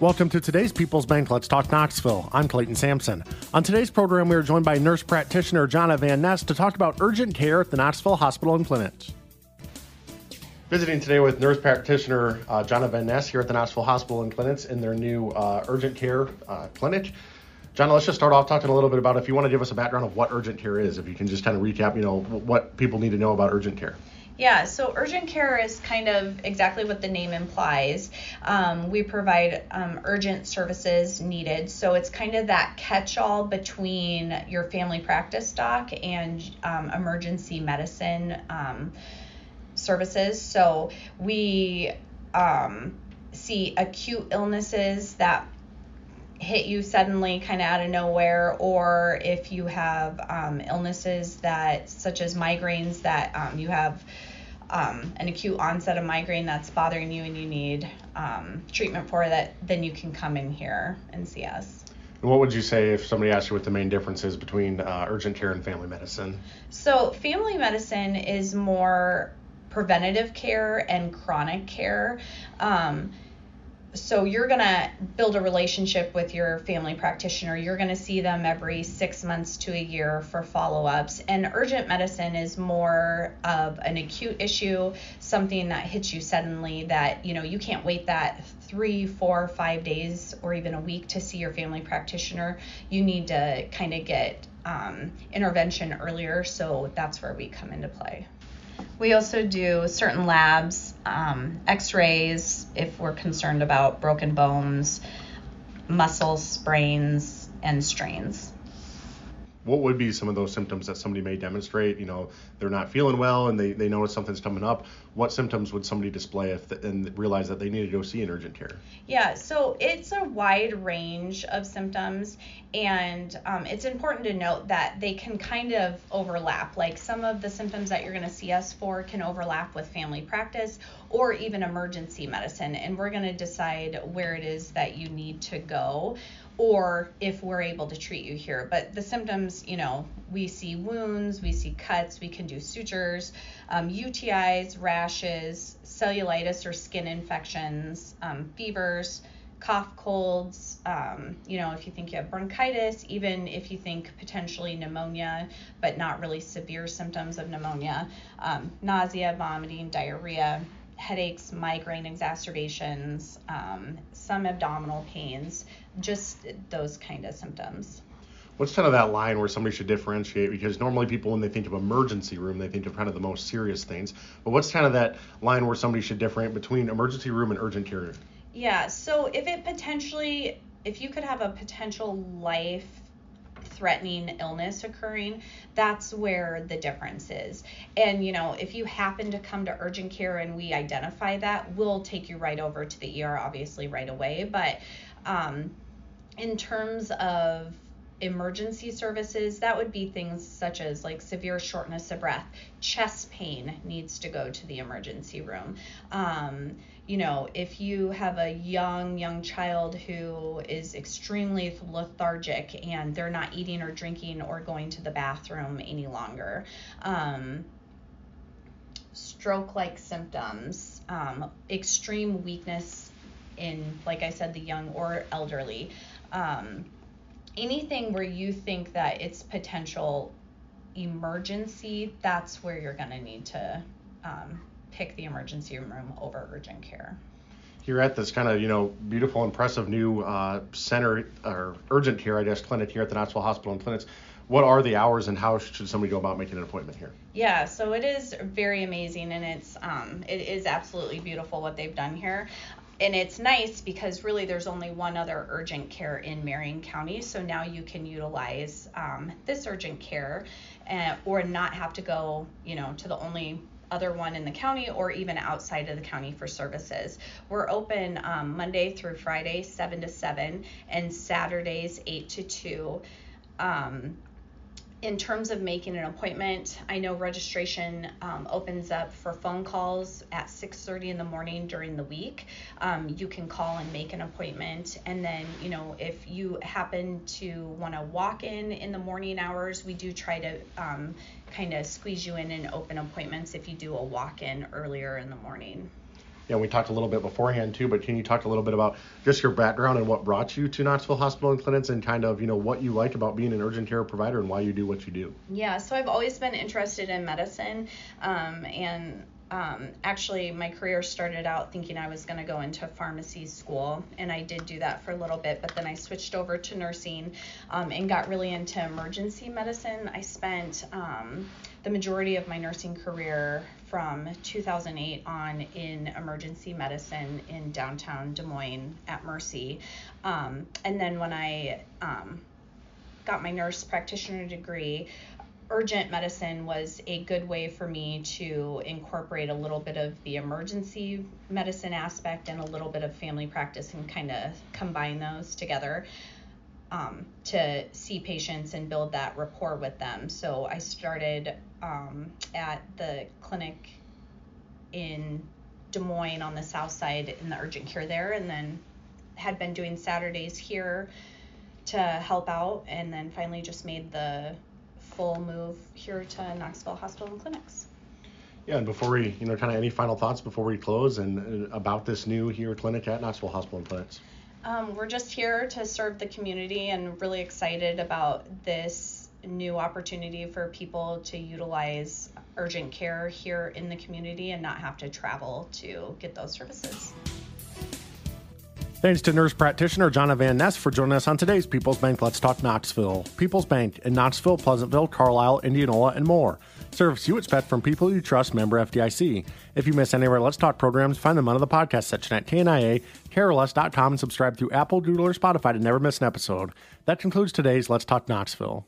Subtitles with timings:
[0.00, 2.30] Welcome to today's People's Bank Let's Talk Knoxville.
[2.32, 3.22] I'm Clayton Sampson.
[3.52, 7.02] On today's program, we are joined by nurse practitioner Jonna Van Ness to talk about
[7.02, 9.12] urgent care at the Knoxville Hospital and Clinics.
[10.70, 14.34] Visiting today with nurse practitioner uh, Jonna Van Ness here at the Knoxville Hospital and
[14.34, 17.12] Clinics in their new uh, urgent care uh, clinic.
[17.76, 19.60] Jonna, let's just start off talking a little bit about if you want to give
[19.60, 21.94] us a background of what urgent care is, if you can just kind of recap,
[21.94, 23.96] you know, what people need to know about urgent care.
[24.40, 28.10] Yeah, so urgent care is kind of exactly what the name implies.
[28.40, 31.70] Um, we provide um, urgent services needed.
[31.70, 37.60] So it's kind of that catch all between your family practice doc and um, emergency
[37.60, 38.92] medicine um,
[39.74, 40.40] services.
[40.40, 41.92] So we
[42.32, 42.94] um,
[43.32, 45.46] see acute illnesses that
[46.40, 51.90] hit you suddenly kind of out of nowhere or if you have um, illnesses that
[51.90, 54.02] such as migraines that um, you have
[54.70, 59.28] um, an acute onset of migraine that's bothering you and you need um, treatment for
[59.28, 61.84] that then you can come in here and see us.
[62.22, 64.80] And what would you say if somebody asked you what the main difference is between
[64.80, 66.40] uh, urgent care and family medicine?
[66.70, 69.32] So family medicine is more
[69.68, 72.18] preventative care and chronic care.
[72.58, 73.12] Um,
[73.94, 77.56] so you're going to build a relationship with your family practitioner.
[77.56, 81.20] You're going to see them every six months to a year for follow-ups.
[81.26, 87.24] And urgent medicine is more of an acute issue something that hits you suddenly that
[87.24, 91.20] you know you can't wait that three four five days or even a week to
[91.20, 92.58] see your family practitioner.
[92.88, 97.88] You need to kind of get um, intervention earlier so that's where we come into
[97.88, 98.26] play.
[98.98, 105.00] We also do certain labs, um, x rays if we're concerned about broken bones,
[105.88, 108.52] muscle sprains, and strains
[109.64, 111.98] what would be some of those symptoms that somebody may demonstrate?
[111.98, 114.86] You know, they're not feeling well and they, they notice something's coming up.
[115.14, 118.22] What symptoms would somebody display if the, and realize that they need to go see
[118.22, 118.76] an urgent care?
[119.06, 122.38] Yeah, so it's a wide range of symptoms,
[122.72, 126.76] and um, it's important to note that they can kind of overlap.
[126.76, 129.88] Like some of the symptoms that you're going to see us for can overlap with
[129.88, 130.78] family practice
[131.10, 135.42] or even emergency medicine, and we're going to decide where it is that you need
[135.42, 136.16] to go
[136.56, 138.68] or if we're able to treat you here.
[138.70, 143.32] But the symptoms, you know, we see wounds, we see cuts, we can do sutures,
[143.70, 149.22] um, UTIs, rashes, cellulitis or skin infections, um, fevers,
[149.58, 154.10] cough, colds, um, you know, if you think you have bronchitis, even if you think
[154.18, 155.48] potentially pneumonia,
[155.80, 160.60] but not really severe symptoms of pneumonia, um, nausea, vomiting, diarrhea,
[161.00, 165.64] headaches, migraine exacerbations, um, some abdominal pains,
[165.98, 168.02] just those kind of symptoms.
[168.58, 170.50] What's kind of that line where somebody should differentiate?
[170.50, 173.20] Because normally people, when they think of emergency room, they think of kind of the
[173.20, 174.12] most serious things.
[174.44, 177.86] But what's kind of that line where somebody should differentiate between emergency room and urgent
[177.86, 178.12] care?
[178.52, 182.99] Yeah, so if it potentially, if you could have a potential life
[183.64, 185.42] threatening illness occurring,
[185.74, 187.64] that's where the difference is.
[187.96, 191.74] And, you know, if you happen to come to urgent care and we identify that,
[191.74, 194.48] we'll take you right over to the ER, obviously, right away.
[194.50, 194.80] But
[195.26, 195.70] um,
[196.38, 197.74] in terms of
[198.20, 202.44] emergency services, that would be things such as like severe shortness of breath,
[202.80, 205.76] chest pain needs to go to the emergency room.
[206.12, 206.76] Um,
[207.06, 213.30] you know, if you have a young, young child who is extremely lethargic and they're
[213.30, 216.64] not eating or drinking or going to the bathroom any longer,
[217.02, 217.64] um,
[219.12, 223.10] stroke like symptoms, um, extreme weakness
[223.56, 225.90] in, like I said, the young or elderly.
[226.32, 226.84] Um,
[227.56, 230.32] anything where you think that it's potential
[230.94, 233.82] emergency, that's where you're going to need to
[234.24, 234.60] um,
[234.90, 237.16] pick the emergency room over urgent care.
[237.86, 242.38] You're at this kind of, you know, beautiful, impressive new uh, center or urgent care,
[242.38, 244.06] I guess, clinic here at the Knoxville Hospital and Clinics.
[244.48, 247.12] What are the hours and how should somebody go about making an appointment here?
[247.32, 251.94] Yeah, so it is very amazing and it's um, it is absolutely beautiful what they've
[251.94, 252.48] done here
[253.00, 257.22] and it's nice because really there's only one other urgent care in Marion County.
[257.22, 260.44] So now you can utilize um, this urgent care
[260.88, 263.60] uh, or not have to go, you know, to the only
[263.90, 267.18] other one in the county or even outside of the county for services.
[267.48, 273.02] We're open um, Monday through Friday, 7 to 7, and Saturdays, 8 to 2.
[273.58, 274.16] Um,
[275.02, 280.22] in terms of making an appointment, I know registration um, opens up for phone calls
[280.30, 282.46] at 6:30 in the morning during the week.
[282.78, 287.24] Um, you can call and make an appointment, and then you know if you happen
[287.38, 291.14] to want to walk in in the morning hours, we do try to um,
[291.50, 295.30] kind of squeeze you in and open appointments if you do a walk-in earlier in
[295.30, 295.90] the morning
[296.50, 298.74] yeah, we talked a little bit beforehand too, but can you talk a little bit
[298.74, 302.24] about just your background and what brought you to Knoxville Hospital and Clinics and kind
[302.24, 304.72] of, you know, what you like about being an urgent care provider and why you
[304.72, 305.32] do what you do?
[305.48, 307.86] Yeah, so I've always been interested in medicine
[308.20, 312.86] um, and um, actually my career started out thinking I was going to go into
[312.86, 316.34] pharmacy school, and I did do that for a little bit, but then I switched
[316.34, 317.32] over to nursing
[317.70, 320.10] um, and got really into emergency medicine.
[320.12, 321.48] I spent um,
[321.82, 328.44] the majority of my nursing career from 2008 on in emergency medicine in downtown Des
[328.44, 329.80] Moines at Mercy.
[330.22, 332.40] Um, and then when I um,
[333.24, 335.08] got my nurse practitioner degree,
[335.70, 340.36] urgent medicine was a good way for me to incorporate a little bit of the
[340.36, 345.56] emergency medicine aspect and a little bit of family practice and kind of combine those
[345.56, 346.06] together
[346.92, 350.28] um, to see patients and build that rapport with them.
[350.28, 353.90] So I started um, at the clinic
[354.92, 355.42] in
[355.92, 358.78] Des Moines on the south side in the urgent care there, and then
[359.34, 361.08] had been doing Saturdays here
[361.86, 364.54] to help out, and then finally just made the
[364.98, 367.86] full move here to Knoxville Hospital and Clinics.
[368.66, 371.72] Yeah, and before we, you know, kind of any final thoughts before we close and,
[371.72, 374.20] about this new here clinic at Knoxville Hospital and Clinics?
[374.64, 380.46] Um, we're just here to serve the community and really excited about this new opportunity
[380.46, 385.68] for people to utilize urgent care here in the community and not have to travel
[385.72, 387.12] to get those services.
[389.00, 392.38] Thanks to nurse practitioner Jonna Van Ness for joining us on today's People's Bank Let's
[392.38, 393.24] Talk Knoxville.
[393.38, 396.58] People's Bank in Knoxville, Pleasantville, Carlisle, Indianola, and more.
[396.90, 399.46] Serves you expect from people you trust, member FDIC.
[399.74, 402.36] If you miss any of our Let's Talk programs, find them under the podcast section
[402.36, 403.02] at KNIA,
[403.34, 406.72] and subscribe through Apple, Google, or Spotify to never miss an episode.
[407.06, 408.86] That concludes today's Let's Talk Knoxville.